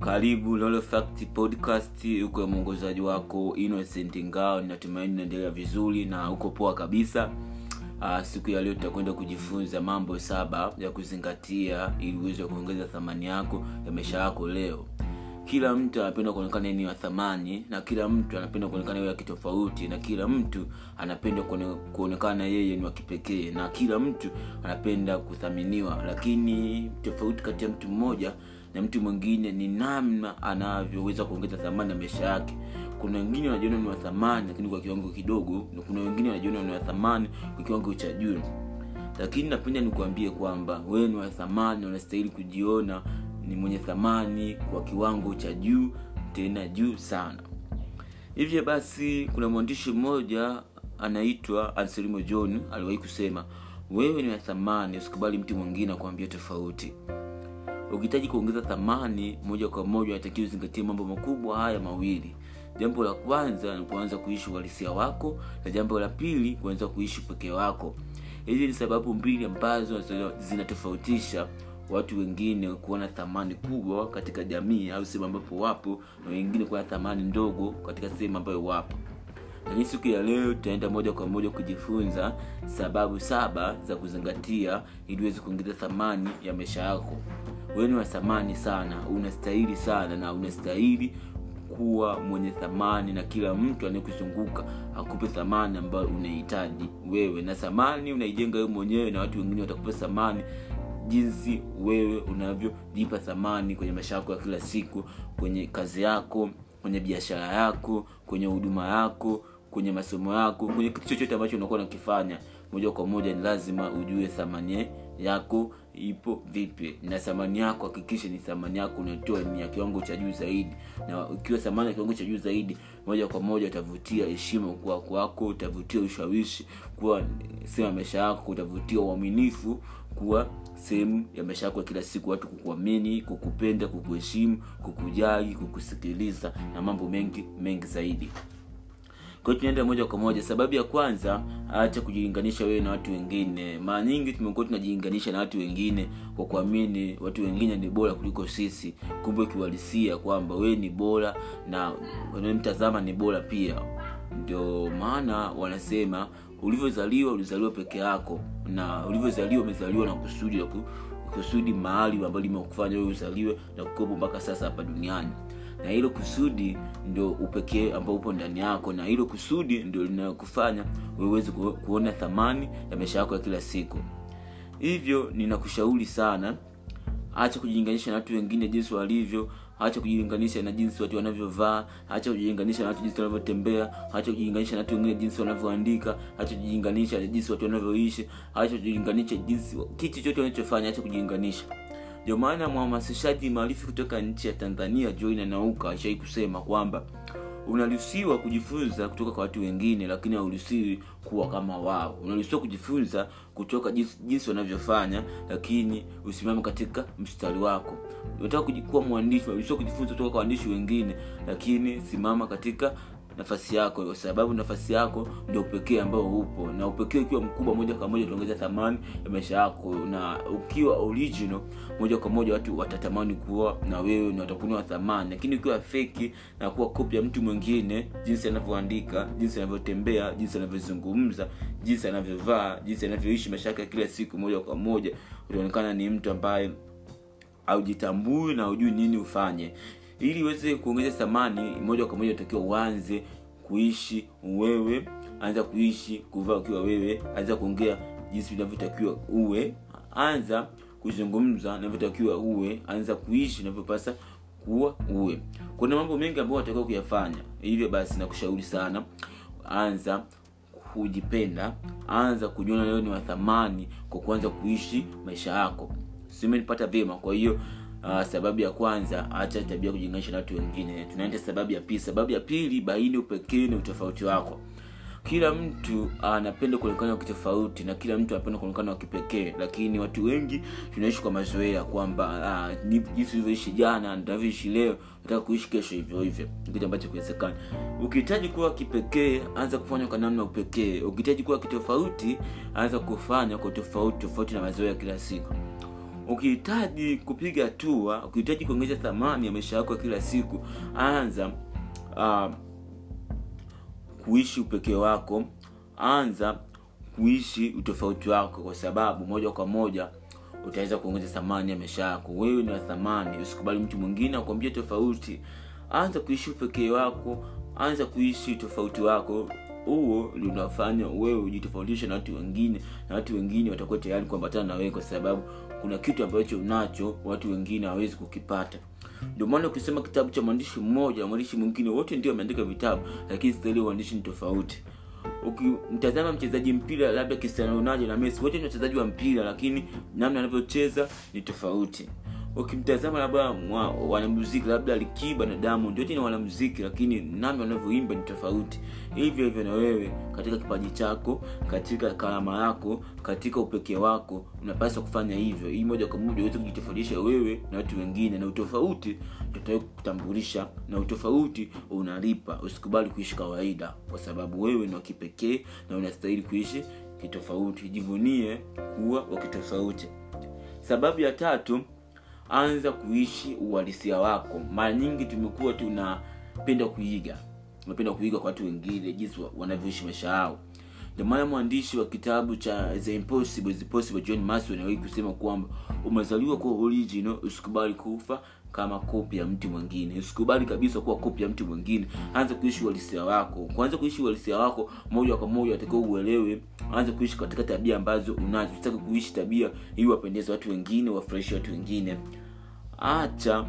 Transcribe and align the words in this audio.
karibu 0.00 0.56
Lolo 0.56 0.82
Fact 0.82 1.26
podcast 1.34 2.20
huko 2.22 2.46
mwongozaji 2.46 3.00
wako 3.00 3.56
innocent 3.56 4.16
ngao. 4.24 4.60
Ninatumaini 4.60 5.14
naendelea 5.14 5.50
vizuri 5.50 6.04
na 6.04 6.30
uko 6.30 6.50
poa 6.50 6.74
kabisa. 6.74 7.30
Uh, 8.00 8.20
siku 8.22 8.50
ya 8.50 8.62
leo 8.62 8.74
tutakwenda 8.74 9.12
kujifunza 9.12 9.80
mambo 9.80 10.18
saba 10.18 10.72
ya 10.78 10.90
kuzingatia 10.90 11.92
ili 12.00 12.18
uweze 12.18 12.44
kuongeza 12.44 12.84
thamani 12.84 13.26
yako 13.26 13.64
ya 13.86 13.92
maisha 13.92 14.18
yako 14.18 14.48
leo. 14.48 14.86
Kila 15.44 15.74
mtu 15.76 16.00
anapenda 16.02 16.32
kuonekana 16.32 16.72
ni 16.72 16.86
wa 16.86 16.94
thamani 16.94 17.64
na 17.70 17.80
kila 17.80 18.08
mtu 18.08 18.38
anapenda 18.38 18.68
kuonekana 18.68 18.98
yeye 18.98 19.14
kitofauti 19.14 19.88
na 19.88 19.98
kila 19.98 20.28
mtu 20.28 20.66
anapenda 20.98 21.42
kuonekana 21.92 22.44
yeye 22.46 22.76
ni 22.76 22.84
wa 22.84 22.90
kipekee 22.90 23.50
na 23.50 23.68
kila 23.68 23.98
mtu 23.98 24.28
anapenda 24.64 25.18
kuthaminiwa. 25.18 26.02
Lakini 26.06 26.90
tofauti 27.02 27.42
kati 27.42 27.64
ya 27.64 27.70
mtu 27.70 27.88
mmoja 27.88 28.32
na 28.74 28.82
mtu 28.82 29.00
mwingine 29.00 29.52
ni 29.52 29.68
namna 29.68 30.42
anavyoweza 30.42 31.24
kuongeza 31.24 31.56
thamani 31.56 31.90
ya 31.90 31.96
maisha 31.96 32.24
yake. 32.24 32.56
Kuna 33.00 33.18
wengine 33.18 33.48
wanajiona 33.48 33.78
ni 33.78 33.88
wathamani 33.88 34.48
lakini 34.48 34.68
kwa 34.68 34.80
kiwango 34.80 35.08
kidogo 35.08 35.66
na 35.72 35.82
kuna 35.82 36.00
wengine 36.00 36.28
wanajiona 36.28 36.62
ni 36.62 36.72
wathamani 36.72 37.28
kwa 37.54 37.64
kiwango 37.64 37.94
cha 37.94 38.12
juu. 38.12 38.40
Lakini 39.18 39.48
napenda 39.48 39.80
nikuambie 39.80 40.30
kwamba 40.30 40.82
wewe 40.88 41.08
ni 41.08 41.16
wathamani 41.16 41.86
unastahili 41.86 42.28
kujiona 42.30 43.02
ni 43.46 43.56
mwenye 43.56 43.78
thamani 43.78 44.54
kwa 44.54 44.84
kiwango 44.84 45.34
cha 45.34 45.52
juu 45.52 45.90
tena 46.32 46.68
juu 46.68 46.96
sana. 46.96 47.38
Hivyo 48.34 48.64
basi 48.64 49.30
kuna 49.34 49.48
mwandishi 49.48 49.92
mmoja 49.92 50.62
anaitwa 50.98 51.76
anselmo 51.76 52.20
john 52.22 52.60
aliwahi 52.72 52.98
kusema 52.98 53.44
wewe 53.90 54.22
ni 54.22 54.28
wathamani 54.28 54.98
usikubali 54.98 55.38
mtu 55.38 55.56
mwingine 55.56 55.92
akuambia 55.92 56.26
tofauti 56.26 56.92
ukihitaji 57.92 58.28
kuongeza 58.28 58.62
thamani 58.62 59.38
moja 59.44 59.68
kwa 59.68 59.84
moja 59.86 60.10
unatakiwa 60.12 60.46
uzingatie 60.46 60.82
mambo 60.84 61.04
makubwa 61.04 61.58
haya 61.58 61.80
mawili. 61.80 62.34
Jambo 62.78 63.04
la 63.04 63.14
kwanza 63.14 63.78
ni 63.78 63.84
kuanza 63.84 64.18
kuishi 64.18 64.50
uhalisia 64.50 64.90
wako 64.90 65.38
na 65.64 65.70
jambo 65.70 66.00
la 66.00 66.08
pili 66.08 66.56
kuanza 66.56 66.86
kuishi 66.88 67.20
pekee 67.20 67.50
wako 67.50 67.94
hizi 68.46 68.66
ni 68.66 68.72
sababu 68.72 69.14
mbili 69.14 69.44
ambazo 69.44 70.00
zinatofautisha 70.38 71.46
watu 71.90 72.18
wengine 72.18 72.68
kuona 72.74 73.08
thamani 73.08 73.54
kubwa 73.54 74.10
katika 74.10 74.44
jamii 74.44 74.90
au 74.90 75.04
sehemu 75.04 75.24
ambapo 75.24 75.56
wapo 75.56 76.00
na 76.24 76.30
wengine 76.30 76.64
kuona 76.64 76.84
thamani 76.84 77.22
ndogo 77.22 77.70
katika 77.86 78.10
sehemu 78.10 78.36
ambayo 78.36 78.64
wapo 78.64 78.96
lakini 79.66 79.84
siku 79.84 80.08
ya 80.08 80.22
leo 80.22 80.54
tutaenda 80.54 80.90
moja 80.90 81.12
kwa 81.12 81.26
moja 81.26 81.50
kujifunza 81.50 82.32
sababu 82.66 83.20
saba 83.20 83.76
za 83.84 83.96
kuzingatia 83.96 84.82
ili 85.08 85.22
uweze 85.22 85.40
kuongeza 85.40 85.72
thamani 85.74 86.30
ya 86.42 86.52
maisha 86.54 86.82
yako. 86.82 87.16
Wewe 87.76 87.88
ni 87.88 87.94
wa 87.94 88.04
thamani 88.04 88.56
sana 88.56 89.08
unastahili 89.08 89.76
sana 89.76 90.16
na 90.16 90.32
unastahili 90.32 91.12
kuwa 91.76 92.20
mwenye 92.20 92.50
thamani 92.50 93.12
na 93.12 93.22
kila 93.22 93.54
mtu 93.54 93.86
anayekuzunguka 93.86 94.64
akupe 94.96 95.26
thamani 95.26 95.78
ambayo 95.78 96.06
unahitaji 96.06 96.88
wewe. 97.10 97.42
Na 97.42 97.54
thamani 97.54 98.12
unaijenga 98.12 98.58
wewe 98.58 98.70
mwenyewe 98.70 99.10
na 99.10 99.20
watu 99.20 99.38
wengine 99.38 99.60
watakupa 99.60 99.92
thamani 99.92 100.42
jinsi 101.08 101.62
wewe 101.80 102.16
unavyojipa 102.20 103.18
thamani 103.18 103.76
kwenye 103.76 103.92
maisha 103.92 104.14
yako 104.14 104.32
ya 104.32 104.38
kila 104.38 104.60
siku 104.60 105.04
kwenye 105.38 105.66
kazi 105.66 106.02
yako 106.02 106.50
kwenye 106.82 107.00
biashara 107.00 107.46
yako 107.46 108.06
kwenye 108.26 108.46
huduma 108.46 108.88
yako 108.88 109.44
kwenye 109.70 109.92
masomo 109.92 110.34
yako 110.34 110.66
kwenye 110.66 110.90
kitu 110.90 111.08
chochote 111.08 111.34
ambacho 111.34 111.56
unakuwa 111.56 111.78
unakifanya 111.78 112.38
moja 112.72 112.90
kwa 112.90 113.06
moja 113.06 113.34
ni 113.34 113.42
lazima 113.42 113.90
ujue 113.90 114.26
thamani 114.26 114.86
yako 115.18 115.70
ipo 115.94 116.42
vipi. 116.52 116.96
Na 117.02 117.18
thamani 117.18 117.58
yako 117.58 117.86
hakikisha 117.86 118.28
ni 118.28 118.38
thamani 118.38 118.78
yako 118.78 119.02
unatoa 119.02 119.40
ni 119.42 119.60
ya 119.60 119.68
kiwango 119.68 120.00
cha 120.00 120.16
juu 120.16 120.32
zaidi. 120.32 120.70
Na 121.08 121.28
ukiwa 121.28 121.58
thamani 121.58 121.88
ya 121.88 121.94
kiwango 121.94 122.14
cha 122.14 122.24
juu 122.24 122.36
zaidi 122.36 122.76
moja 123.06 123.26
kwa 123.28 123.40
moja 123.40 123.66
utavutia 123.66 124.26
heshima 124.26 124.72
kwa 124.72 125.00
kwako 125.00 125.46
utavutia 125.46 126.00
ushawishi 126.00 126.66
kuwa 126.96 127.22
sehemu 127.64 127.88
ya 127.88 127.94
maisha 127.94 128.18
yako 128.18 128.52
utavutia 128.52 129.00
uaminifu 129.00 129.80
kuwa 130.14 130.46
sehemu 130.74 131.26
ya 131.34 131.44
maisha 131.44 131.66
yako 131.66 131.78
ya 131.78 131.84
kila 131.84 132.02
siku. 132.02 132.30
Watu 132.30 132.48
kukuamini 132.48 133.22
kukupenda 133.22 133.88
kukuheshimu 133.88 134.58
kukujali 134.82 135.54
kukusikiliza 135.54 136.52
na 136.74 136.82
mambo 136.82 137.08
mengi 137.08 137.44
mengi 137.60 137.86
zaidi 137.86 138.30
kwa 139.44 139.54
tunaenda 139.54 139.84
moja 139.84 140.04
kwa 140.04 140.18
moja. 140.18 140.42
Sababu 140.42 140.74
ya 140.74 140.82
kwanza 140.84 141.42
acha 141.72 142.00
kujilinganisha 142.00 142.64
wewe 142.64 142.80
na 142.80 142.90
watu 142.90 143.10
wengine. 143.12 143.78
Mara 143.78 144.02
nyingi 144.02 144.32
tumekuwa 144.32 144.66
tunajilinganisha 144.66 145.32
na 145.32 145.38
watu 145.38 145.58
wengine 145.58 146.08
kwa 146.36 146.44
kuamini 146.44 147.18
watu 147.20 147.42
wengine 147.42 147.76
ni 147.76 147.90
bora 147.90 148.14
kuliko 148.14 148.46
sisi. 148.46 148.94
Kumbe 149.24 149.42
ukiuhalisia 149.42 150.16
kwamba 150.16 150.54
wewe 150.54 150.76
ni 150.76 150.90
bora 150.90 151.34
na 151.70 151.92
unayemtazama 152.36 153.00
ni 153.00 153.12
bora 153.12 153.40
pia. 153.40 153.74
Ndio 154.42 154.90
maana 155.00 155.36
wanasema 155.50 156.28
ulivyozaliwa 156.62 157.32
ulizaliwa 157.32 157.70
peke 157.70 157.98
yako 157.98 158.40
na 158.66 159.06
ulivyozaliwa 159.06 159.62
umezaliwa 159.62 160.06
na 160.06 160.14
kusudi 160.14 160.64
kusudi 161.30 161.72
mahali 161.72 162.16
ambalo 162.16 162.40
limekufanya 162.40 162.96
wewe 162.96 163.08
uzaliwe 163.08 163.56
na 163.76 163.84
kukopo 163.84 164.16
mpaka 164.16 164.40
sasa 164.40 164.64
hapa 164.64 164.82
duniani 164.82 165.28
na 165.84 165.90
hilo 165.90 166.10
kusudi 166.10 166.76
ndio 167.08 167.30
upekee 167.30 167.92
ambao 167.92 168.14
upo 168.14 168.32
ndani 168.32 168.60
yako 168.60 168.92
na 168.92 169.04
hilo 169.04 169.26
kusudi 169.26 169.78
ndio 169.84 170.04
linayokufanya 170.04 170.84
uweze 171.18 171.50
kuona 171.86 172.12
thamani 172.12 172.68
ya 172.90 172.96
maisha 172.96 173.18
yako 173.18 173.34
ya 173.34 173.40
kila 173.40 173.60
siku. 173.60 173.98
Hivyo 174.78 175.30
ninakushauri 175.34 176.06
sana 176.06 176.56
acha 177.34 177.60
kujilinganisha 177.60 178.10
na 178.10 178.16
watu 178.16 178.32
wengine 178.34 178.68
jinsi 178.68 178.94
walivyo 178.94 179.48
acha 179.78 180.00
kujilinganisha 180.00 180.62
na 180.62 180.72
jinsi 180.72 181.02
watu 181.02 181.16
wanavyovaa 181.16 181.86
acha 182.08 182.30
kujilinganisha 182.30 182.82
na 182.82 182.88
watu 182.88 183.02
jinsi 183.02 183.20
wanavyotembea 183.20 184.12
acha 184.14 184.30
kujilinganisha 184.32 184.72
na 184.72 184.78
watu 184.78 184.94
wengine 184.94 185.14
jinsi 185.14 185.40
wanavyoandika 185.40 186.16
acha 186.38 186.54
kujilinganisha 186.56 187.18
na 187.20 187.26
jinsi 187.26 187.52
watu 187.52 187.64
wanavyoishi 187.64 188.26
acha 188.54 188.76
kujilinganisha 188.76 189.36
jinsi 189.36 189.76
kitu 189.96 190.14
chochote 190.16 190.40
wanachofanya 190.40 190.88
acha 190.88 191.02
kujilinganisha 191.02 191.64
ndio 192.22 192.36
maana 192.36 192.68
mhamasishaji 192.68 193.50
maarifu 193.50 193.86
kutoka 193.86 194.20
nchi 194.20 194.46
ya 194.48 194.52
tanzania 194.54 195.12
joina 195.12 195.46
nauka 195.46 195.90
ashai 195.90 196.16
kusema 196.16 196.60
kwamba 196.60 197.02
unaruhusiwa 197.68 198.38
kujifunza 198.38 199.08
kutoka 199.08 199.30
kwa 199.30 199.42
watu 199.42 199.60
wengine 199.60 200.06
lakini 200.06 200.36
hauruhusiwi 200.36 201.02
kuwa 201.24 201.48
kama 201.48 201.78
wao. 201.78 202.18
Unaruhusiwa 202.24 202.60
kujifunza 202.60 203.28
kutoka 203.54 203.90
jinsi, 203.92 204.18
jinsi 204.26 204.50
wanavyofanya 204.50 205.22
lakini 205.48 206.04
usimame 206.24 206.62
katika 206.62 207.04
mstari 207.18 207.58
wako. 207.58 207.96
Unataka 208.40 208.72
kuwa 208.72 209.02
mwandishi 209.02 209.44
unaruhusiwa 209.44 209.78
kujifunza 209.78 210.12
kutoka 210.12 210.30
kwa 210.30 210.38
waandishi 210.38 210.68
wengine 210.68 211.14
lakini 211.46 212.00
simama 212.00 212.46
katika 212.46 212.94
nafasi 213.40 213.76
yako 213.76 214.04
kwa 214.04 214.14
sababu 214.16 214.54
nafasi 214.54 214.92
yako 214.92 215.28
ndio 215.48 215.60
upekee 215.60 216.00
ambao 216.00 216.38
upo. 216.38 216.66
Na 216.72 216.86
upekee 216.86 217.18
ukiwa 217.18 217.40
mkubwa 217.40 217.74
moja 217.74 217.94
kwa 217.94 218.08
moja 218.08 218.24
utaongeza 218.24 218.54
thamani 218.54 218.98
ya 219.24 219.30
maisha 219.30 219.56
yako. 219.56 219.94
Na 219.94 220.38
ukiwa 220.46 220.96
original 220.96 221.60
moja 222.00 222.16
kwa 222.18 222.30
moja 222.30 222.52
watu 222.52 222.78
watatamani 222.78 223.34
kuwa 223.34 223.78
na 223.88 224.00
wewe 224.00 224.32
na 224.32 224.40
watakuona 224.40 224.82
thamani. 224.82 225.30
Lakini 225.30 225.56
ukiwa 225.56 225.80
feki 225.80 226.32
na 226.60 226.70
kuwa 226.70 226.90
kopi 226.90 227.16
ya 227.16 227.22
mtu 227.22 227.42
mwingine 227.42 228.08
jinsi 228.24 228.48
anavyoandika 228.48 229.28
jinsi 229.38 229.58
anavyotembea 229.58 230.34
jinsi 230.34 230.58
anavyozungumza 230.58 231.48
jinsi 231.82 232.08
anavyovaa 232.08 232.80
jinsi 232.80 233.06
anavyoishi 233.06 233.50
maisha 233.50 233.68
yake 233.68 233.86
kila 233.86 234.08
siku 234.08 234.38
moja 234.38 234.60
kwa 234.60 234.76
moja 234.76 235.10
utaonekana 235.50 235.92
ni 235.94 236.10
mtu 236.10 236.30
ambaye 236.30 236.70
haujitambui 237.66 238.54
na 238.54 238.64
hujui 238.64 238.90
nini 238.90 239.16
ufanye 239.16 239.72
ili 240.20 240.42
uweze 240.42 240.74
kuongeza 240.74 241.10
thamani 241.18 241.70
moja 241.80 242.06
kwa 242.06 242.18
moja 242.18 242.30
utakiwa 242.32 242.60
uanze 242.62 243.22
kuishi 243.62 244.28
wewe 244.42 245.08
anza 245.40 245.62
kuishi 245.62 246.18
kuvaa 246.18 246.56
ukiwa 246.56 246.82
wewe 246.82 247.22
anza 247.36 247.56
kuongea 247.56 247.98
jinsi 248.32 248.54
unavyotakiwa 248.54 249.16
uwe. 249.28 249.74
Anza 250.14 250.62
kuzungumza 251.00 251.74
unavyotakiwa 251.74 252.36
uwe 252.38 252.82
anza 252.86 253.14
kuishi 253.14 253.62
unavyopasa 253.62 254.14
kuwa 254.64 254.96
uwe. 255.10 255.40
Kuna 255.76 255.96
mambo 255.96 256.18
mengi 256.18 256.40
ambayo 256.40 256.56
unatakiwa 256.56 256.84
kuyafanya. 256.84 257.38
Hivyo 257.60 257.88
basi 257.88 258.18
nakushauri 258.18 258.62
sana 258.62 259.04
anza 259.64 260.22
kujipenda 260.92 261.74
anza 262.08 262.48
kujiona 262.48 262.84
leo 262.84 263.00
ni 263.00 263.10
wathamani 263.10 263.88
kwa 264.08 264.20
kuanza 264.20 264.48
kuishi 264.48 265.06
maisha 265.24 265.50
yako. 265.52 265.90
Simenipata 266.28 266.86
vyema 266.86 267.14
kwa 267.16 267.34
hiyo 267.34 267.60
uh, 268.04 268.22
sababu 268.22 268.60
ya 268.60 268.70
kwanza 268.70 269.30
acha 269.30 269.62
tabia 269.62 269.90
kujilinganisha 269.90 270.30
na 270.30 270.36
watu 270.36 270.54
wengine. 270.56 271.04
Tunaenda 271.04 271.38
sababu 271.38 271.72
ya 271.72 271.80
pili. 271.80 272.00
Sababu 272.00 272.30
ya 272.32 272.40
pili 272.40 272.80
baini 272.80 273.16
upekee 273.16 273.66
na 273.66 273.76
utofauti 273.76 274.24
wako. 274.24 274.60
Kila 275.24 275.54
mtu 275.54 276.10
anapenda 276.22 276.78
kuonekana 276.78 277.16
kitofauti 277.16 277.84
na 277.84 277.94
kila 277.94 278.18
mtu 278.18 278.34
anapenda 278.34 278.58
kuonekana 278.58 278.90
wakipekee 278.90 279.54
lakini 279.58 279.98
watu 279.98 280.24
wengi 280.24 280.62
tunaishi 280.94 281.22
kwa 281.22 281.30
mazoea 281.30 281.84
kwamba 281.84 282.26
ah, 282.46 282.74
ni- 282.84 282.98
jinsi 283.16 283.32
ulivyoishi 283.36 283.70
jana 283.72 284.16
ndavyoishi 284.16 284.68
leo 284.68 284.96
nataka 285.22 285.40
kuishi 285.40 285.70
kesho 285.70 285.94
hivyo 285.94 286.20
hivyo. 286.20 286.48
Kitu 286.72 286.84
ambacho 286.84 287.08
kiwezekana 287.08 287.54
ukihitaji 288.02 288.48
kuwa 288.48 288.74
kipekee 288.74 289.40
anza 289.56 289.78
kufanya 289.78 290.06
kwa 290.06 290.18
namna 290.18 290.42
upekee. 290.42 291.00
Ukihitaji 291.02 291.42
kuwa 291.42 291.58
kitofauti 291.58 292.38
anza 292.74 292.98
kufanya 292.98 293.58
kwa 293.58 293.70
tofauti 293.70 294.18
tofauti 294.18 294.54
na 294.54 294.60
mazoea 294.60 294.94
kila 294.94 295.18
siku 295.18 295.54
ukihitaji 296.30 297.16
kupiga 297.16 297.64
hatua 297.64 298.24
ukihitaji 298.24 298.66
kuongeza 298.66 298.96
thamani 298.96 299.46
ya 299.46 299.52
maisha 299.52 299.76
yako 299.76 299.92
ya 299.94 299.98
kila 300.02 300.20
siku 300.20 300.64
anza 300.96 301.50
uh, 302.16 302.50
kuishi 304.24 304.60
upekee 304.60 304.94
wako. 304.94 305.44
Anza 305.96 306.58
kuishi 307.16 307.68
utofauti 307.78 308.28
wako 308.28 308.62
kwa 308.62 308.74
sababu 308.74 309.26
moja 309.26 309.50
kwa 309.50 309.66
moja 309.66 310.08
utaweza 310.68 310.98
kuongeza 310.98 311.28
thamani 311.28 311.70
ya 311.70 311.78
maisha 311.78 312.04
yako. 312.04 312.32
Wewe 312.32 312.62
ni 312.62 312.70
wa 312.70 312.78
thamani 312.78 313.38
usikubali 313.42 313.78
mtu 313.78 313.98
mwingine 313.98 314.36
akuambia 314.36 314.70
tofauti. 314.70 315.40
Anza 315.90 316.20
kuishi 316.20 316.50
upekee 316.50 316.90
wako 316.90 317.44
anza 317.76 318.06
kuishi 318.06 318.56
tofauti 318.56 319.00
wako. 319.02 319.48
Huo 319.84 320.32
linafanya 320.36 321.06
wewe 321.06 321.40
ujitofautishe 321.40 322.06
na 322.06 322.14
watu 322.14 322.34
wengine 322.36 322.80
na 323.08 323.14
watu 323.14 323.34
wengine 323.34 323.70
watakuwa 323.70 323.98
tayari 323.98 324.26
kuambatana 324.26 324.64
na 324.64 324.74
wewe 324.74 324.90
kwa 324.90 325.02
sababu 325.02 325.42
kuna 325.82 325.98
kitu 325.98 326.24
ambacho 326.24 326.58
unacho 326.58 327.16
watu 327.24 327.50
wengine 327.52 327.86
hawawezi 327.86 328.16
kukipata. 328.16 328.78
Ndio 329.34 329.46
maana 329.46 329.68
ukisema 329.68 330.02
kitabu 330.02 330.30
cha 330.30 330.42
mwandishi 330.42 330.80
mmoja 330.80 331.26
mwandishi 331.26 331.56
mwingine 331.56 331.88
wote 331.90 332.16
ndio 332.16 332.30
wameandika 332.32 332.64
vitabu 332.64 333.02
lakini 333.30 333.52
staili 333.52 333.80
uandishi 333.80 334.14
ni 334.14 334.20
tofauti. 334.20 334.82
Ukimtazama 335.46 336.32
mchezaji 336.32 336.72
mpira 336.72 337.12
labda 337.12 337.36
cristiano 337.36 337.74
ronaldo 337.74 338.06
na 338.06 338.16
messi 338.16 338.44
wote 338.44 338.58
ni 338.58 338.64
wachezaji 338.64 338.96
wa 338.96 339.04
mpira 339.06 339.44
lakini 339.44 339.84
namna 340.16 340.40
anavyocheza 340.40 341.08
ni 341.34 341.40
tofauti 341.42 342.08
ukimtazama 342.56 343.18
labda 343.18 343.50
wanamuziki 344.08 344.68
labda 344.68 344.96
likiba 344.96 345.46
na 345.46 345.56
diamond 345.56 345.98
wote 345.98 346.14
ni 346.14 346.20
wanamuziki 346.20 346.82
lakini 346.82 347.20
namna 347.20 347.62
wanavyoimba 347.62 348.14
ni 348.14 348.22
tofauti. 348.22 348.80
Hivyo 349.14 349.44
hivyo 349.44 349.64
na 349.64 349.72
wewe 349.72 350.10
katika 350.32 350.56
kipaji 350.58 350.90
chako 350.90 351.42
katika 351.66 352.14
karama 352.14 352.62
yako 352.66 353.04
katika 353.22 353.60
upekee 353.60 353.96
wako 353.96 354.46
unapaswa 354.62 355.02
kufanya 355.02 355.36
hivyo. 355.36 355.70
Ili 355.70 355.84
moja 355.84 356.06
kwa 356.06 356.18
moja 356.18 356.42
uweze 356.42 356.58
kujitofautisha 356.58 357.20
wewe 357.20 357.60
na 357.72 357.76
watu 357.78 357.98
wengine 357.98 358.38
na 358.38 358.46
utofauti 358.46 359.16
tutaweza 359.52 359.84
kutambulisha 359.84 360.66
na 360.88 360.98
utofauti 360.98 361.68
unalipa. 361.90 362.58
Usikubali 362.62 363.10
kuishi 363.10 363.36
kawaida 363.36 363.94
kwa 364.10 364.18
sababu 364.18 364.62
wewe 364.62 364.86
ni 364.86 364.94
wa 364.94 365.00
kipekee 365.00 365.64
na 365.90 365.96
unastahili 365.96 366.42
kuishi 366.42 366.84
kitofauti. 367.20 367.88
Jivunie 367.88 368.56
kuwa 368.96 369.20
wa 369.20 369.36
sababu 370.80 371.20
ya 371.20 371.32
tatu 371.32 371.80
anza 372.50 372.92
kuishi 372.92 373.54
uhalisia 373.54 374.18
wako. 374.18 374.60
Mara 374.72 374.92
nyingi 374.92 375.24
tumekuwa 375.24 375.72
tunapenda 375.72 376.86
kuiga. 376.86 377.38
Tunapenda 377.82 378.12
kuiga 378.12 378.38
kwa 378.38 378.46
watu 378.46 378.64
wengine 378.64 379.12
jinsi 379.12 379.40
wanavyoishi 379.56 380.04
maisha 380.04 380.28
yao. 380.28 380.58
Ndio 381.14 381.26
maana 381.26 381.46
mwandishi 381.46 381.98
wa 381.98 382.04
kitabu 382.06 382.56
cha 382.56 382.96
the 382.98 383.14
impossible 383.14 383.70
is 383.72 383.84
possible 383.84 384.22
john 384.22 384.38
mason 384.44 384.74
aliwahi 384.76 384.96
kusema 384.96 385.32
kwamba 385.32 385.68
umezaliwa 386.04 386.56
kuwa 386.56 386.74
original 386.86 387.38
usikubali 387.42 387.94
kufa 387.94 388.42
kama 388.72 388.98
kopi 388.98 389.36
ya 389.36 389.46
mtu 389.46 389.68
mwingine. 389.70 390.18
Usikubali 390.18 390.66
kabisa 390.66 391.00
kuwa 391.00 391.16
kopi 391.16 391.42
ya 391.42 391.48
mtu 391.48 391.66
mwingine. 391.66 392.06
Anza 392.34 392.54
kuishi 392.54 392.84
uhalisia 392.84 393.24
wako. 393.24 393.68
Kwanza 393.76 393.96
kuishi 393.96 394.22
uhalisia 394.22 394.58
wako 394.58 394.90
moja 395.10 395.36
kwa 395.36 395.48
moja 395.48 395.74
atakiwa 395.74 396.00
uelewe. 396.00 396.60
Anza 396.92 397.12
kuishi 397.12 397.38
katika 397.38 397.64
tabia 397.64 397.96
ambazo 397.96 398.32
unazo. 398.34 398.72
Usitaki 398.72 398.96
kuishi 398.98 399.32
tabia 399.34 399.70
ili 399.96 400.06
wapendeze 400.08 400.52
watu 400.52 400.70
wengine 400.70 401.10
wafurahishe 401.10 401.54
watu 401.54 401.70
wengine 401.72 402.16
acha 403.00 403.60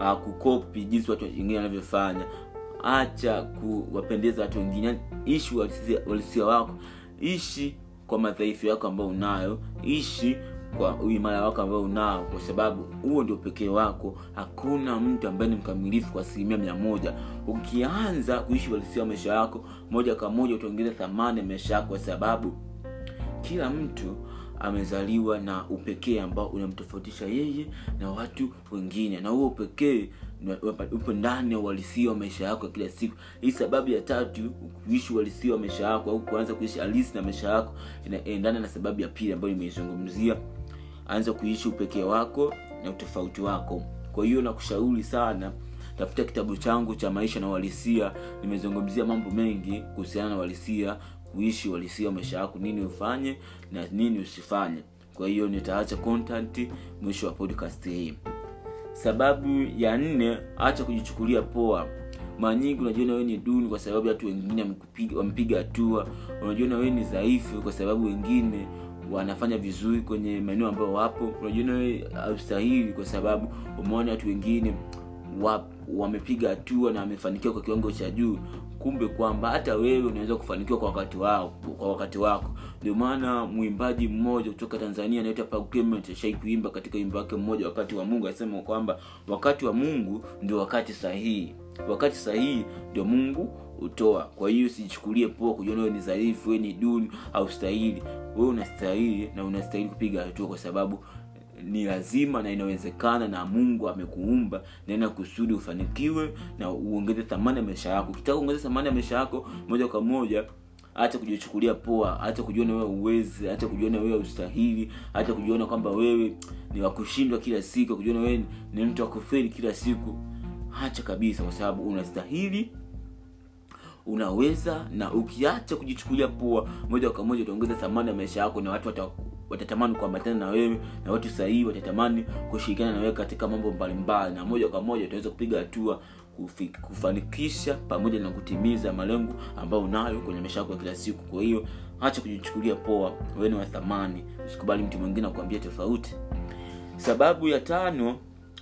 uh, 0.00 0.12
kukopi 0.12 0.84
jinsi 0.84 1.10
watu 1.10 1.24
wengine 1.24 1.56
wanavyofanya. 1.56 2.24
Acha 2.82 3.42
kuwapendeza 3.42 4.42
watu 4.42 4.58
wengine. 4.58 4.98
Ishi 5.24 5.56
walisia 6.06 6.44
wako. 6.46 6.74
Ishi 7.20 7.74
kwa 8.06 8.18
madhaifu 8.18 8.66
yako 8.66 8.86
ambayo 8.88 9.08
unayo. 9.10 9.58
Ishi 9.82 10.36
kwa 10.76 10.94
uimara 10.96 11.42
wako 11.44 11.62
ambao 11.62 11.82
unao. 11.82 12.24
Kwa 12.24 12.40
sababu 12.40 12.82
huo 13.02 13.22
ndio 13.24 13.36
pekee 13.36 13.68
wako. 13.68 14.14
Hakuna 14.34 15.00
mtu 15.00 15.28
ambaye 15.28 15.50
ni 15.50 15.56
mkamilifu 15.56 16.12
kwa 16.12 16.22
asilimia 16.22 16.56
mia 16.58 16.74
moja. 16.74 17.12
Ukianza 17.46 18.38
kuishi 18.38 18.70
uhalisia 18.70 19.04
maisha 19.04 19.34
yako 19.34 19.64
moja 19.90 20.14
kwa 20.14 20.30
moja 20.30 20.54
utaongeza 20.54 20.90
thamani 20.90 21.38
ya 21.40 21.46
maisha 21.46 21.74
yako 21.74 21.88
kwa 21.88 21.98
sababu 21.98 22.52
kila 23.40 23.70
mtu 23.70 24.16
amezaliwa 24.62 25.38
na 25.38 25.68
upekee 25.68 26.20
ambao 26.20 26.46
unamtofautisha 26.46 27.26
yeye 27.26 27.66
na 27.98 28.10
watu 28.10 28.48
wengine. 28.70 29.20
Na 29.20 29.28
huo 29.28 29.46
upekee 29.46 30.08
upo 30.92 31.12
ndani 31.12 31.52
ya 31.52 31.58
uhalisia 31.58 32.10
wa 32.10 32.16
maisha 32.16 32.44
yako 32.44 32.66
ya 32.66 32.72
kila 32.72 32.88
siku. 32.88 33.16
Hii 33.40 33.50
sababu 33.52 33.90
ya 33.90 34.00
tatu 34.00 34.50
kuishi 34.50 35.12
uhalisia 35.12 35.52
wa 35.52 35.58
maisha 35.58 35.84
yako 35.86 36.10
au 36.10 36.20
kuanza 36.20 36.54
kuishi 36.54 36.78
halisi 36.78 37.14
na 37.14 37.22
maisha 37.22 37.48
yako 37.48 37.74
inaendana 38.06 38.60
na 38.60 38.68
sababu 38.68 39.00
ya 39.00 39.08
pili 39.08 39.32
ambayo 39.32 39.54
nimeizungumzia. 39.54 40.36
Anza 41.08 41.32
kuishi 41.32 41.68
upekee 41.68 42.02
wako 42.02 42.54
na 42.84 42.90
utofauti 42.90 43.40
wako. 43.40 43.82
Kwa 44.12 44.24
hiyo 44.24 44.42
nakushauri 44.42 45.02
sana 45.02 45.52
tafuta 45.98 46.24
kitabu 46.24 46.56
changu 46.56 46.94
cha 46.94 47.10
maisha 47.10 47.40
na 47.40 47.48
uhalisia. 47.48 48.12
Nimezungumzia 48.42 49.04
mambo 49.04 49.30
mengi 49.30 49.80
kuhusiana 49.94 50.28
na 50.28 50.36
uhalisia 50.36 50.96
kuishi 51.34 51.68
uhalisia 51.68 52.10
maisha 52.10 52.38
yako 52.38 52.58
nini 52.58 52.84
ufanye 52.84 53.36
na 53.72 53.86
nini 53.92 54.18
usifanye. 54.18 54.78
Kwa 55.14 55.28
hiyo 55.28 55.48
nitaacha 55.48 55.96
content 55.96 56.68
mwisho 57.02 57.26
wa 57.26 57.32
podcast 57.32 57.84
hii. 57.84 58.14
Sababu 58.92 59.48
ya 59.78 59.98
nne 59.98 60.38
acha 60.56 60.84
kujichukulia 60.84 61.42
poa. 61.42 61.86
Mara 62.38 62.54
nyingi 62.54 62.80
unajiona 62.80 63.12
wewe 63.12 63.24
ni 63.24 63.36
duni 63.36 63.68
kwa 63.68 63.78
sababu 63.78 64.08
watu 64.08 64.26
wengine 64.26 64.66
wamepiga 65.16 65.58
hatua. 65.58 66.06
Unajiona 66.42 66.76
wewe 66.76 66.90
ni 66.90 67.04
dhaifu 67.04 67.62
kwa 67.62 67.72
sababu 67.72 68.04
wengine 68.06 68.66
wanafanya 69.10 69.58
vizuri 69.58 70.00
kwenye 70.00 70.40
maeneo 70.40 70.68
ambayo 70.68 70.92
wapo. 70.92 71.24
Unajiona 71.42 71.72
wewe 71.72 72.08
haustahili 72.14 72.92
kwa 72.92 73.04
sababu 73.06 73.48
umeona 73.78 74.10
watu 74.10 74.28
wengine 74.28 74.74
wamepiga 75.96 76.48
hatua 76.48 76.92
na 76.92 77.00
wamefanikiwa 77.00 77.52
kwa 77.54 77.62
kiwango 77.62 77.92
cha 77.92 78.10
juu 78.10 78.38
kumbe 78.78 79.08
kwamba 79.08 79.50
hata 79.50 79.76
wewe 79.76 80.06
unaweza 80.06 80.36
kufanikiwa 80.36 80.78
kwa 80.78 80.88
wakati 80.88 81.16
wao 81.16 81.48
kwa 81.78 81.88
wakati 81.88 82.18
wako. 82.18 82.50
Ndio 82.80 82.94
maana 82.94 83.46
mwimbaji 83.46 84.08
mmoja 84.08 84.50
kutoka 84.50 84.78
tanzania 84.78 85.20
anaitwa 85.20 85.44
Paul 85.44 85.64
kuimba 86.40 86.70
katika 86.70 86.98
wimbo 86.98 87.18
wake 87.18 87.36
mmoja 87.36 87.66
wakati 87.66 87.94
wa 87.94 88.04
mungu 88.04 88.26
anasema 88.26 88.58
kwamba 88.60 88.98
wakati 89.28 89.64
wa 89.66 89.72
mungu 89.72 90.24
ndio 90.42 90.58
wakati 90.58 90.92
sahihi. 90.92 91.54
Wakati 91.88 92.16
sahihi 92.16 92.64
ndio 92.90 93.04
mungu 93.04 93.44
hutoa. 93.80 94.24
Kwa 94.24 94.50
hiyo 94.50 94.66
usijichukulie 94.66 95.28
poa 95.28 95.54
kujiona 95.54 95.90
ni 95.90 96.00
dhaifu 96.00 96.50
we 96.50 96.58
ni 96.58 96.72
duni 96.72 97.10
au 97.32 97.48
stahili 97.50 98.02
wewe 98.36 98.48
unastahili 98.48 99.30
na 99.36 99.44
unastahili 99.44 99.88
kupiga 99.88 100.22
hatua 100.22 100.46
kwa 100.48 100.58
sababu 100.58 100.98
ni 101.64 101.84
lazima 101.84 102.42
na 102.42 102.50
inawezekana 102.50 103.28
na 103.28 103.44
mungu 103.46 103.88
amekuumba 103.88 104.62
naena 104.86 105.08
kusudi 105.08 105.54
ufanikiwe 105.54 106.34
na 106.58 106.70
uongeze 106.70 107.22
thamani 107.22 107.58
ya 107.58 107.64
maisha 107.64 107.90
yako. 107.90 108.10
Ukitaka 108.10 108.38
kuongeza 108.38 108.60
thamani 108.60 108.88
ya 108.88 108.94
maisha 108.94 109.16
yako 109.16 109.48
moja 109.68 109.88
kwa 109.88 110.00
moja 110.00 110.44
hata 110.94 111.18
kujichukulia 111.18 111.74
poa 111.74 112.14
hata 112.20 112.42
kujiona 112.42 112.74
wewe 112.74 112.84
uwezi 112.84 113.46
hata 113.46 113.66
kujiona 113.66 114.00
wewe 114.00 114.16
ustahili 114.16 114.92
hata 115.12 115.32
kujiona 115.34 115.66
kwamba 115.66 115.90
wewe 115.90 116.32
ni 116.74 116.80
wakushindwa 116.82 117.38
kila 117.38 117.62
siku 117.62 117.96
kujiona 117.96 118.20
wewe 118.20 118.44
ni 118.72 118.84
mtu 118.84 119.02
wa 119.02 119.08
kufeli 119.08 119.48
kila 119.48 119.74
siku 119.74 120.18
hacha 120.70 121.02
kabisa 121.02 121.42
kwa 121.42 121.52
sababu 121.52 121.88
unastahili 121.88 122.70
unaweza 124.06 124.86
na 124.92 125.12
ukiacha 125.12 125.76
kujichukulia 125.76 126.28
poa 126.28 126.68
moja 126.88 127.10
kwa 127.10 127.24
moja 127.24 127.42
utaongeza 127.42 127.74
thamani 127.74 128.08
ya 128.08 128.14
maisha 128.14 128.40
yako 128.40 128.60
na 128.60 128.70
watu 128.70 128.88
wata, 128.88 129.08
watatamani 129.50 129.94
kuambatana 129.94 130.36
na 130.36 130.48
wewe 130.48 130.78
na 131.04 131.12
watu 131.12 131.28
sahihi 131.30 131.64
watatamani 131.64 132.24
kushirikiana 132.50 132.92
na 132.92 133.00
wewe 133.00 133.12
katika 133.12 133.48
mambo 133.48 133.70
mbalimbali. 133.70 134.34
Na 134.34 134.44
moja 134.44 134.68
kwa 134.68 134.82
moja 134.82 135.04
utaweza 135.04 135.30
kupiga 135.30 135.58
hatua 135.58 136.00
kufanikisha 136.82 137.74
pamoja 137.74 138.20
na 138.20 138.30
kutimiza 138.30 138.92
malengo 138.92 139.34
ambayo 139.56 139.82
unayo 139.82 140.20
kwenye 140.20 140.40
maisha 140.40 140.60
yako 140.60 140.72
ya 140.72 140.78
kila 140.78 140.94
siku. 140.94 141.22
Kwa 141.24 141.42
hiyo 141.42 141.64
acha 142.00 142.20
kujichukulia 142.20 142.74
poa 142.74 143.12
wewe 143.36 143.48
ni 143.48 143.54
wa 143.54 143.64
thamani. 143.66 144.24
Usikubali 144.46 144.82
mtu 144.82 144.98
mwingine 144.98 145.26
akuambia 145.26 145.58
tofauti. 145.58 146.14
Sababu 146.96 147.48
ya 147.48 147.60
tano 147.60 148.16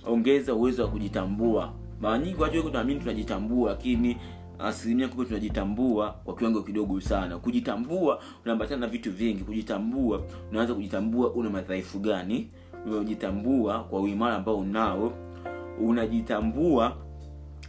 ongeza 0.07 0.53
uwezo 0.53 0.81
wa 0.83 0.87
kujitambua. 0.89 1.73
Mara 2.01 2.17
nyingi 2.17 2.41
watu 2.41 2.55
wengi 2.55 2.67
tunaamini 2.67 2.99
tunajitambua 2.99 3.69
lakini 3.69 4.17
asilimia 4.63 5.07
kubwa 5.07 5.25
tunajitambua 5.25 6.11
kwa 6.11 6.35
kiwango 6.35 6.61
kidogo 6.63 7.01
sana. 7.01 7.37
Kujitambua 7.37 8.21
unaambatana 8.45 8.81
na 8.81 8.87
vitu 8.87 9.11
vingi. 9.11 9.43
Kujitambua 9.43 10.21
unaanza 10.51 10.73
kujitambua 10.73 11.31
una 11.33 11.49
madhaifu 11.49 11.99
gani? 11.99 12.49
Unajitambua 12.85 13.83
kwa 13.83 13.99
uimara 14.01 14.35
ambao 14.35 14.57
unao. 14.57 15.13
Unajitambua 15.81 16.97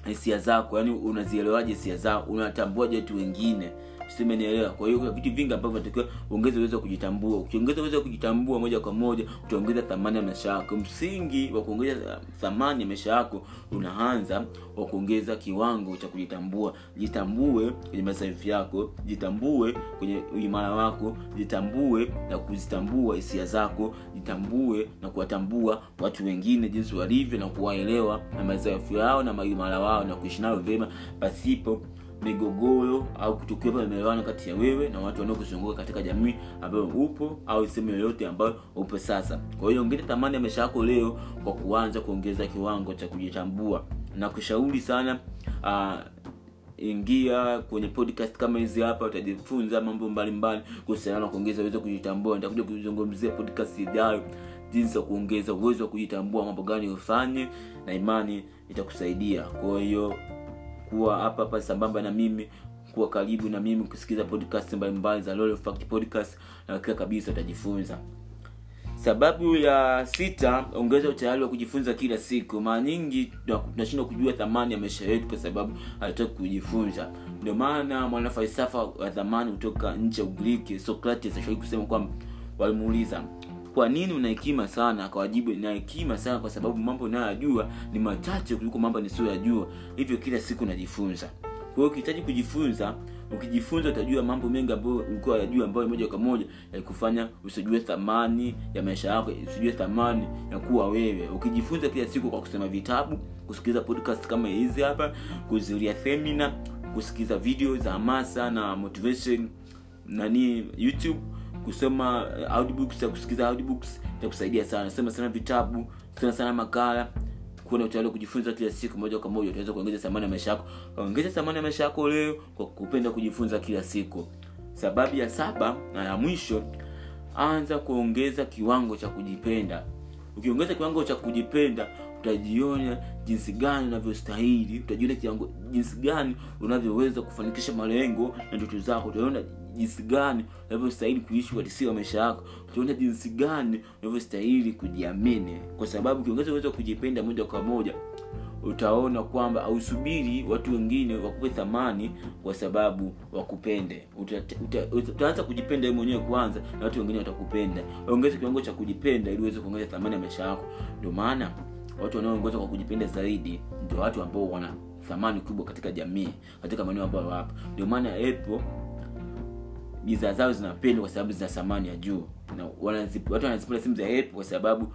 hisia 0.07 0.39
zako 0.39 0.79
yani 0.79 0.91
unazielewaje 0.91 1.73
hisia 1.73 1.97
zako 1.97 2.33
unatambuaje 2.33 2.97
watu 2.97 3.17
wengine 3.17 3.71
simenielewa 4.13 4.71
kwa 4.71 4.87
hiyo 4.87 4.99
kuna 4.99 5.11
vitu 5.11 5.33
vingi 5.35 5.55
ambavyo 5.55 5.79
natakiwa 5.79 6.07
uongeze 6.31 6.59
uwezo 6.59 6.77
wa 6.77 6.83
kujitambua. 6.83 7.37
Ukiongeza 7.39 7.81
uwezo 7.81 7.97
wa 7.97 8.03
kujitambua 8.03 8.59
moja 8.59 8.81
kwa 8.81 8.93
moja 8.93 9.25
utaongeza 9.47 9.83
thamani 9.83 10.17
ya 10.17 10.23
maisha 10.23 10.51
yako. 10.53 10.77
Msingi 10.77 11.51
wa 11.55 11.63
kuongeza 11.63 12.21
thamani 12.41 12.81
ya 12.83 12.87
maisha 12.87 13.13
yako 13.13 13.43
unaanza 13.73 14.45
wa 14.77 14.87
kuongeza 14.87 15.37
kiwango 15.37 15.97
cha 15.97 16.09
kujitambua. 16.09 16.75
Jitambue 16.97 17.71
kwenye 17.71 18.03
masaifu 18.03 18.49
yako 18.49 18.91
jitambue 19.07 19.73
kwenye 19.99 20.23
uimara 20.35 20.71
wako 20.75 21.17
jitambue 21.37 22.11
na 22.31 22.39
kuzitambua 22.39 23.17
hisia 23.17 23.45
zako 23.47 23.95
jitambue 24.15 24.89
na 25.03 25.09
kuwatambua 25.11 25.83
watu 26.01 26.25
wengine 26.25 26.69
jinsi 26.69 26.95
walivyo 26.95 27.39
na 27.39 27.47
kuwaelewa 27.47 28.21
na 28.37 28.45
madhaifu 28.45 28.97
yao 28.97 29.23
na 29.23 29.33
maimara 29.33 29.81
wao 29.81 30.05
na 30.05 30.15
kuishi 30.17 30.43
nao 30.43 30.57
vyema 30.57 30.89
pasipo 31.21 31.81
migogoro 32.23 33.07
au 33.21 33.39
kutokuwepo 33.39 33.79
na 33.81 33.87
maelewano 33.87 34.23
kati 34.23 34.49
ya 34.49 34.55
wewe 34.57 34.89
na 34.89 35.01
watu 35.01 35.21
wanaokuzunguka 35.21 35.75
katika 35.77 36.03
jamii 36.03 36.35
ambayo 36.61 36.85
upo 36.87 37.39
au 37.47 37.67
sehemu 37.69 37.91
yoyote 37.93 38.27
ambayo 38.27 38.57
upo 38.77 38.99
sasa. 38.99 39.41
Kwa 39.61 39.71
hiyo 39.71 39.83
ongeza 39.83 40.03
thamani 40.03 40.35
ya 40.35 40.41
maisha 40.41 40.61
yako 40.63 40.85
leo 40.85 41.21
kwa 41.45 41.53
kuanza 41.53 42.01
kuongeza 42.01 42.47
kiwango 42.47 42.95
cha 42.95 43.09
kujitambua 43.09 43.85
na 44.17 44.29
kushauri 44.29 44.81
sana 44.81 45.19
uh, 45.63 46.01
ingia 46.79 47.59
kwenye 47.59 47.89
podcast 47.89 48.37
kama 48.37 48.59
hizi 48.59 48.81
hapa 48.81 49.05
utajifunza 49.07 49.81
mambo 49.81 50.09
mbalimbali 50.09 50.61
kuhusiana 50.87 51.21
na 51.21 51.29
kuongeza 51.29 51.63
uwezo 51.63 51.81
kujitambua. 51.81 52.37
Nitakuja 52.37 52.63
kuzungumzia 52.63 53.31
podcast 53.31 53.79
ijayo 53.79 54.23
jinsi 54.73 54.99
ya 54.99 55.05
kuongeza 55.05 55.55
uwezo 55.55 55.85
wa 55.85 55.91
kujitambua 55.91 56.45
mambo 56.45 56.63
gani 56.63 56.89
ufanye 56.89 57.49
na 57.87 57.95
imani 57.95 58.45
itakusaidia. 58.69 59.43
Kwa 59.43 59.81
hiyo 59.81 60.15
kuwa 60.93 61.19
hapa 61.19 61.43
hapa 61.43 61.61
sambamba 61.61 62.03
na 62.03 62.11
mimi 62.11 62.49
kuwa 62.95 63.09
karibu 63.09 63.49
na 63.49 63.61
mimi 63.61 63.85
kusikiliza 63.85 64.25
podcast 64.25 64.73
mbalimbali 64.73 65.23
za 65.23 65.35
Lolo 65.35 65.57
Fact 65.57 65.85
podcast 65.85 66.39
na 66.69 66.75
hakika 66.75 66.95
kabisa 66.95 67.31
utajifunza 67.33 67.99
sababu 68.95 69.57
ya 69.57 70.07
sita 70.07 70.65
ongeza 70.75 71.09
utayari 71.09 71.43
wa 71.43 71.49
kujifunza 71.49 71.95
kila 71.95 72.19
siku. 72.19 72.61
Mara 72.61 72.81
nyingi 72.83 73.33
tunashindwa 73.75 74.07
kujua 74.07 74.33
thamani 74.33 74.73
ya 74.73 74.79
maisha 74.81 75.05
yetu 75.05 75.29
kwa 75.29 75.39
sababu 75.39 75.79
hatutaki 76.01 76.35
kujifunza. 76.37 77.11
Ndio 77.43 77.55
maana 77.55 78.09
mwanafalsafa 78.09 78.85
wa 78.85 79.11
zamani 79.11 79.53
kutoka 79.53 79.95
nchi 79.97 80.21
ya 80.21 80.27
ugiriki 80.27 80.79
socrates 80.79 81.33
ashawahi 81.37 81.57
kusema 81.57 81.85
kwamba 81.87 82.13
walimuuliza 82.59 83.25
kwa 83.75 83.89
nini 83.89 84.13
una 84.13 84.29
hekima 84.29 84.69
sana 84.69 85.05
akawajibu 85.05 85.51
na 85.53 85.71
hekima 85.73 86.19
sana 86.19 86.39
kwa 86.39 86.51
sababu 86.51 86.77
mambo 86.79 87.05
unayoyajua 87.05 87.69
ni 87.93 87.99
machache 87.99 88.57
kuliko 88.57 88.79
mambo 88.79 89.01
nisiyoyajua. 89.01 89.67
Hivyo 89.97 90.17
kila 90.17 90.41
siku 90.41 90.67
najifunza. 90.67 91.31
Kwa 91.75 91.87
ukihitaji 91.87 92.23
kujifunza 92.23 92.95
ukijifunza 93.35 93.89
utajua 93.89 94.23
mambo 94.23 94.49
mengi 94.49 94.73
ambayo 94.73 94.97
ulikuwa 94.97 95.39
yajua 95.39 95.65
ambayo 95.65 95.89
moja 95.89 96.07
kwa 96.07 96.19
moja 96.19 96.47
yakufanya 96.73 97.29
usijue 97.45 97.81
thamani 97.81 98.55
ya 98.75 98.83
maisha 98.83 99.11
yako 99.11 99.31
usijue 99.51 99.73
thamani 99.73 100.27
ya 100.51 100.59
kuwa 100.59 100.89
wewe. 100.89 101.29
Ukijifunza 101.29 101.89
kila 101.89 102.07
siku 102.07 102.31
kwa 102.31 102.41
kusoma 102.41 102.69
vitabu 102.69 103.17
kusikiliza 103.47 103.81
podcast 103.81 104.27
kama 104.27 104.49
hizi 104.49 104.83
hapa 104.83 105.13
kuzuria 105.49 105.95
semina 105.95 106.51
kusikiliza 106.95 107.39
video 107.39 107.77
za 107.77 107.93
hamasa 107.93 108.51
na 108.51 108.77
motivation 108.77 109.49
nani 110.07 110.67
youtube 110.77 111.19
kusoma 111.65 112.25
uh, 112.27 112.53
audiobooks 112.53 113.03
ya 113.03 113.09
kusikiza 113.09 113.49
audiobooks 113.49 114.01
itakusaidia 114.19 114.65
sana. 114.65 114.91
Soma 114.91 115.11
sana 115.11 115.29
vitabu 115.29 115.87
soma 116.21 116.33
sana 116.33 116.53
makala 116.53 117.09
kuwa 117.65 117.85
utayari 117.85 118.11
kujifunza 118.11 118.53
kila 118.53 118.71
siku 118.71 118.99
moja 118.99 119.19
kwa 119.19 119.31
moja 119.31 119.51
utaweza 119.51 119.73
kuongeza 119.73 119.99
thamani 119.99 120.25
ya 120.25 120.31
maisha 120.31 120.51
yako. 120.51 120.65
Ongeza 120.97 121.31
thamani 121.31 121.57
ya 121.57 121.63
maisha 121.63 121.85
yako 121.85 122.09
leo 122.09 122.35
kwa 122.55 122.67
kupenda 122.67 123.11
kujifunza 123.11 123.59
kila 123.59 123.83
siku. 123.83 124.27
Sababu 124.75 125.17
ya 125.17 125.29
saba 125.31 125.77
na 125.95 126.05
ya 126.05 126.17
mwisho 126.17 126.63
anza 127.37 127.79
kuongeza 127.79 128.45
kiwango 128.45 128.97
cha 128.97 129.09
kujipenda. 129.09 129.85
Ukiongeza 130.37 130.75
kiwango 130.75 131.05
cha 131.05 131.15
kujipenda 131.15 131.89
utajiona 132.21 132.97
jinsi 133.25 133.53
gani 133.53 133.87
unavyostahili 133.89 134.79
utajiona 134.79 135.15
jinsi 135.71 135.97
gani 135.97 136.37
unavyoweza 136.61 137.23
kufanikisha 137.23 137.73
malengo 137.73 138.35
na 138.51 138.57
ndoto 138.57 138.79
zako. 138.79 139.09
Utaona 139.09 139.43
jinsi 139.77 140.03
gani 140.03 140.45
unavyostahili 140.71 141.21
kuishi 141.21 141.87
wa 141.87 141.95
maisha 141.95 142.21
yako. 142.21 142.45
Utaona 142.73 142.93
jinsi 142.95 143.31
gani 143.31 143.81
unavyostahili 144.03 144.73
kujiamini. 144.73 145.59
Kwa 145.79 145.87
sababu 145.87 146.21
ukiongeza 146.21 146.53
uwezo 146.53 146.71
kujipenda 146.71 147.23
moja 147.23 147.45
kwa 147.45 147.63
moja 147.63 147.95
utaona 148.63 149.23
kwamba 149.23 149.65
ausubiri 149.65 150.45
watu 150.49 150.73
wengine 150.73 151.17
wakupe 151.17 151.49
thamani 151.49 152.11
kwa 152.43 152.55
sababu 152.55 153.15
wakupende. 153.33 154.09
Utaanza 154.19 154.87
uta, 154.93 155.29
uta, 155.31 155.43
kujipenda 155.43 155.89
wewe 155.89 155.97
mwenyewe 155.97 156.19
kwanza 156.21 156.61
na 156.79 156.85
watu 156.85 156.99
wengine 156.99 157.19
watakupenda. 157.19 157.83
Ongeze 158.09 158.37
kiwango 158.39 158.61
cha 158.61 158.73
kujipenda 158.73 159.31
ili 159.31 159.43
uweze 159.43 159.61
kuongeza 159.61 159.87
thamani 159.87 160.15
ya 160.15 160.21
maisha 160.21 160.43
yako. 160.43 160.65
Ndio 160.99 161.13
maana 161.13 161.51
watu 162.03 162.17
wanaoongoza 162.17 162.59
kwa 162.59 162.69
kujipenda 162.69 163.07
zaidi 163.07 163.61
ndio 163.85 163.99
watu 164.01 164.23
ambao 164.23 164.51
wana 164.51 164.75
thamani 165.09 165.41
kubwa 165.41 165.65
katika 165.65 165.93
jamii 165.93 166.29
katika 166.63 166.85
maeneo 166.85 167.05
ambayo 167.05 167.27
wapo. 167.29 167.55
Ndio 167.73 167.87
maana 167.87 168.15
apple 168.15 168.61
bidhaa 170.05 170.33
zao 170.33 170.53
zinapendwa 170.53 171.01
kwa 171.01 171.11
sababu 171.11 171.33
zina 171.33 171.49
thamani 171.51 171.89
ya 171.89 171.97
juu. 171.97 172.23
Na 172.57 172.69
wanazip, 172.81 173.31
watu 173.31 173.45
wanazipenda 173.45 173.83
simu 173.83 173.95
za 173.95 174.05
apple 174.05 174.23
kwa 174.23 174.45
sababu 174.45 174.93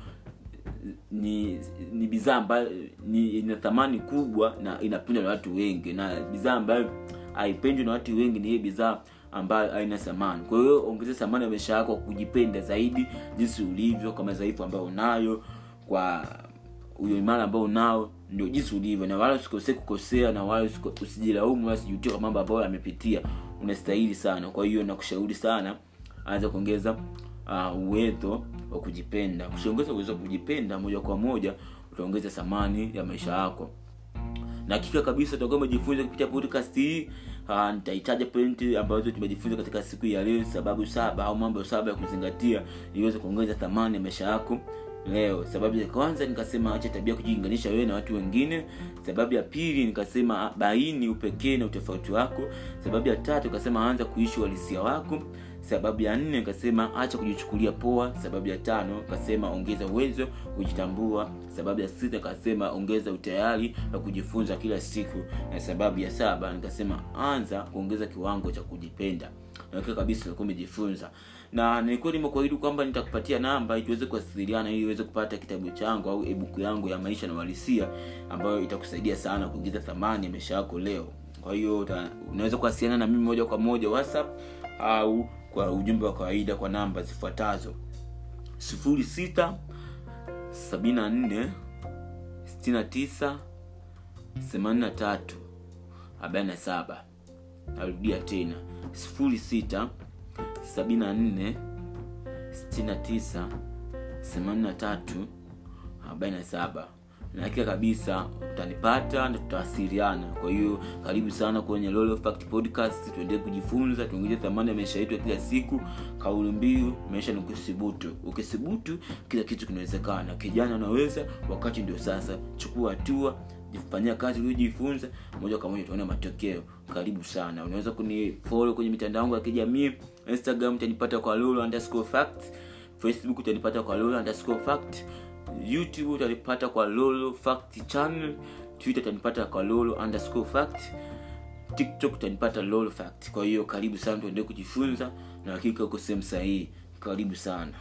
ni 1.11 1.59
ni 1.93 2.07
bidhaa 2.07 2.35
ambayo 2.35 2.69
ina 3.13 3.55
thamani 3.55 3.99
kubwa 3.99 4.55
na 4.63 4.81
inapendwa 4.81 5.23
na 5.23 5.29
watu 5.29 5.55
wengi. 5.55 5.93
Na 5.93 6.19
bidhaa 6.31 6.53
ambayo 6.53 6.91
haipendwi 7.33 7.85
na 7.85 7.91
watu 7.91 8.17
wengi 8.17 8.39
ni 8.39 8.47
hii 8.47 8.59
bidhaa 8.59 8.99
ambayo 9.31 9.71
haina 9.71 9.97
thamani. 9.97 10.43
Kwa 10.45 10.59
hiyo 10.59 10.89
ongeza 10.89 11.13
thamani 11.13 11.43
ya 11.43 11.49
maisha 11.49 11.73
yako 11.77 11.95
kujipenda 11.95 12.61
zaidi 12.61 13.05
jinsi 13.37 13.63
ulivyo 13.63 14.11
kwa 14.11 14.23
madhaifu 14.25 14.63
ambayo 14.63 14.83
unayo 14.85 15.43
kwa 15.87 16.27
uimara 16.99 17.43
ambao 17.43 17.61
unao 17.61 18.09
ndio 18.31 18.49
jinsi 18.49 18.75
ulivyo. 18.75 19.07
Na 19.07 19.17
wala 19.17 19.33
usikosee 19.35 19.73
kukosea 19.73 20.31
na 20.31 20.43
wala 20.43 20.69
usijilaumu 21.01 21.67
wala 21.67 21.77
sijutia 21.77 22.11
kwa 22.11 22.21
mambo 22.21 22.39
ambayo 22.39 22.61
yamepitia 22.61 23.21
unastahili 23.61 24.15
sana. 24.15 24.49
Kwa 24.49 24.65
hiyo 24.65 24.83
nakushauri 24.83 25.33
sana 25.33 25.75
anza 26.25 26.49
kuongeza 26.49 26.91
uh, 27.47 27.77
uwezo 27.77 28.43
wa 28.71 28.79
kujipenda. 28.79 29.47
Ukishaongeza 29.47 29.93
uwezo 29.93 30.11
wa 30.11 30.17
kujipenda 30.19 30.79
moja 30.79 30.99
kwa 30.99 31.17
moja 31.17 31.53
utaongeza 31.91 32.29
thamani 32.29 32.91
ya 32.93 33.03
maisha 33.03 33.31
yako. 33.31 33.69
Na 34.67 34.75
hakika 34.75 35.01
kabisa 35.01 35.35
utakuwa 35.35 35.57
umejifunza 35.57 36.03
kupitia 36.03 36.27
podcast 36.27 36.75
hii. 36.75 37.09
Uh, 37.49 37.71
nitahitaja 37.73 38.25
pointi 38.25 38.77
ambazo 38.77 39.11
tumejifunza 39.11 39.57
katika 39.57 39.83
siku 39.83 40.05
ya 40.05 40.23
leo 40.23 40.43
sababu 40.43 40.85
saba 40.85 41.25
au 41.25 41.35
mambo 41.35 41.63
saba 41.63 41.89
ya 41.91 41.97
kuzingatia 41.97 42.61
iweze 42.93 43.19
kuongeza 43.19 43.53
thamani 43.53 43.95
ya 43.95 44.01
maisha 44.01 44.25
yako 44.27 44.59
leo. 45.13 45.45
Sababu 45.45 45.77
ya 45.77 45.87
kwanza 45.87 46.25
nikasema 46.25 46.73
acha 46.75 46.89
tabia 46.89 47.15
kujilinganisha 47.15 47.69
wewe 47.69 47.85
na 47.85 47.93
watu 47.93 48.15
wengine. 48.15 48.65
Sababu 49.05 49.33
ya 49.33 49.43
pili 49.43 49.85
nikasema 49.85 50.53
baini 50.57 51.07
upekee 51.07 51.57
na 51.57 51.65
utofauti 51.65 52.11
wako. 52.11 52.41
Sababu 52.83 53.07
ya 53.07 53.15
tatu 53.15 53.47
nikasema 53.47 53.89
anza 53.89 54.05
kuishi 54.05 54.39
uhalisia 54.39 54.81
wako. 54.81 55.23
Sababu 55.61 56.01
ya 56.01 56.15
nne 56.15 56.39
nikasema 56.39 56.95
acha 56.95 57.17
kujichukulia 57.17 57.71
poa. 57.71 58.15
Sababu 58.15 58.47
ya 58.47 58.57
tano 58.57 58.95
nikasema 58.97 59.49
ongeza 59.49 59.85
uwezo 59.87 60.27
kujitambua. 60.27 61.31
Sababu 61.55 61.81
ya 61.81 61.87
sita 61.87 62.17
nikasema 62.17 62.71
ongeza 62.71 63.11
utayari 63.11 63.75
wa 63.93 63.99
kujifunza 63.99 64.55
kila 64.55 64.81
siku. 64.81 65.17
Na 65.53 65.59
sababu 65.59 65.99
ya 65.99 66.11
saba 66.11 66.53
nikasema 66.53 66.99
anza 67.15 67.61
kuongeza 67.61 68.05
kiwango 68.07 68.51
cha 68.51 68.61
kujipenda. 68.61 69.29
Nakia 69.73 69.95
kabisa 69.95 70.25
ulikuwa 70.25 70.43
umejifunza 70.45 71.09
na 71.51 71.81
nilikuwa 71.81 72.13
nimekuahidi 72.13 72.55
kwamba 72.55 72.85
nitakupatia 72.85 73.39
namba 73.39 73.77
ili 73.77 73.85
tuweze 73.85 74.05
kuwasiliana 74.05 74.71
ili 74.71 74.85
uweze 74.85 75.03
kupata 75.03 75.37
kitabu 75.37 75.69
changu 75.71 76.09
au 76.09 76.25
ebuku 76.25 76.61
yangu 76.61 76.89
ya 76.89 76.97
maisha 76.97 77.27
na 77.27 77.33
uhalisia 77.33 77.87
ambayo 78.29 78.61
itakusaidia 78.61 79.15
sana 79.15 79.47
kuingiza 79.49 79.79
thamani 79.79 80.25
ya 80.25 80.31
maisha 80.31 80.53
yako 80.55 80.79
leo. 80.79 81.07
Kwa 81.41 81.53
hiyo 81.53 81.87
unaweza 82.31 82.57
kuwasiliana 82.57 82.97
na 82.97 83.07
mimi 83.07 83.23
moja 83.23 83.45
kwa 83.45 83.57
moja 83.57 83.89
whatsapp 83.89 84.39
au 84.79 85.29
kwa 85.53 85.71
ujumbe 85.71 86.05
wa 86.05 86.13
kawaida 86.13 86.55
kwa 86.55 86.69
namba 86.69 87.01
zifuatazo. 87.03 87.73
06 88.57 89.53
74 90.71 91.49
69 92.65 93.35
83 94.53 95.19
47 96.21 96.97
narudia 97.75 98.19
tena. 98.19 98.53
06 98.91 99.87
74 100.77 101.53
69 102.71 103.47
83 104.21 105.25
47 106.19 106.85
na 107.33 107.43
hakika 107.43 107.65
kabisa 107.65 108.25
utanipata 108.53 109.29
na 109.29 109.37
tutawasiliana. 109.37 110.27
Kwa 110.27 110.49
hiyo 110.51 110.79
karibu 111.03 111.31
sana 111.31 111.61
kwenye 111.61 111.89
Lolo 111.91 112.17
Fact 112.17 112.45
podcast. 112.45 113.13
Tuendelee 113.15 113.39
kujifunza 113.43 114.05
tuongeze 114.05 114.35
thamani 114.35 114.69
ya 114.69 114.75
maisha 114.75 114.99
yetu 114.99 115.13
ya 115.13 115.19
kila 115.19 115.39
siku. 115.39 115.81
Kauli 116.17 116.51
mbiu 116.51 116.93
maisha 117.11 117.33
ni 117.33 117.41
kusibutu 117.41 118.15
ukisibutu 118.23 118.97
kila 119.27 119.43
kitu 119.43 119.67
kinawezekana. 119.67 120.35
Kijana 120.35 120.75
unaweza 120.75 121.25
wakati 121.49 121.81
ndio 121.81 121.97
sasa. 121.97 122.37
Chukua 122.55 122.89
hatua 122.91 123.35
jifanyia 123.71 124.15
kazi 124.15 124.39
uliojifunza 124.39 125.07
moja 125.41 125.57
kwa 125.57 125.69
moja 125.69 125.83
utaona 125.83 126.05
matokeo. 126.05 126.63
Karibu 126.93 127.23
sana. 127.23 127.65
Unaweza 127.65 127.91
kunifollow 127.91 128.75
kwenye 128.75 128.89
mitandao 128.89 129.21
yangu 129.23 129.35
ya 129.35 129.41
kijamii 129.41 129.91
instagram 130.27 130.75
utanipata 130.75 131.19
kwa 131.19 131.35
lulu 131.35 131.61
underscore 131.61 132.07
fact 132.07 132.43
facebook 132.97 133.39
utanipata 133.39 133.83
kwa 133.83 133.97
lulu 133.97 134.17
underscore 134.17 134.59
fact 134.59 134.95
youtube 135.65 136.09
utanipata 136.11 136.69
kwa 136.69 136.85
lulu 136.87 137.33
fact 137.33 137.87
channel 137.87 138.35
twitter 138.77 139.03
utanipata 139.03 139.45
kwa 139.45 139.63
lulu 139.63 139.93
underscore 139.93 140.45
fact 140.49 140.81
tiktok 141.75 142.13
utanipata 142.13 142.61
lulu 142.61 142.91
fact. 142.91 143.31
Kwa 143.31 143.45
hiyo 143.45 143.63
karibu 143.65 143.97
sana 143.97 144.17
tuendee 144.17 144.43
kujifunza 144.43 145.11
na 145.45 145.51
hakika 145.51 145.83
uko 145.83 145.97
sehemu 145.97 146.23
sahihi. 146.23 146.69
Karibu 146.99 147.35
sana 147.35 147.71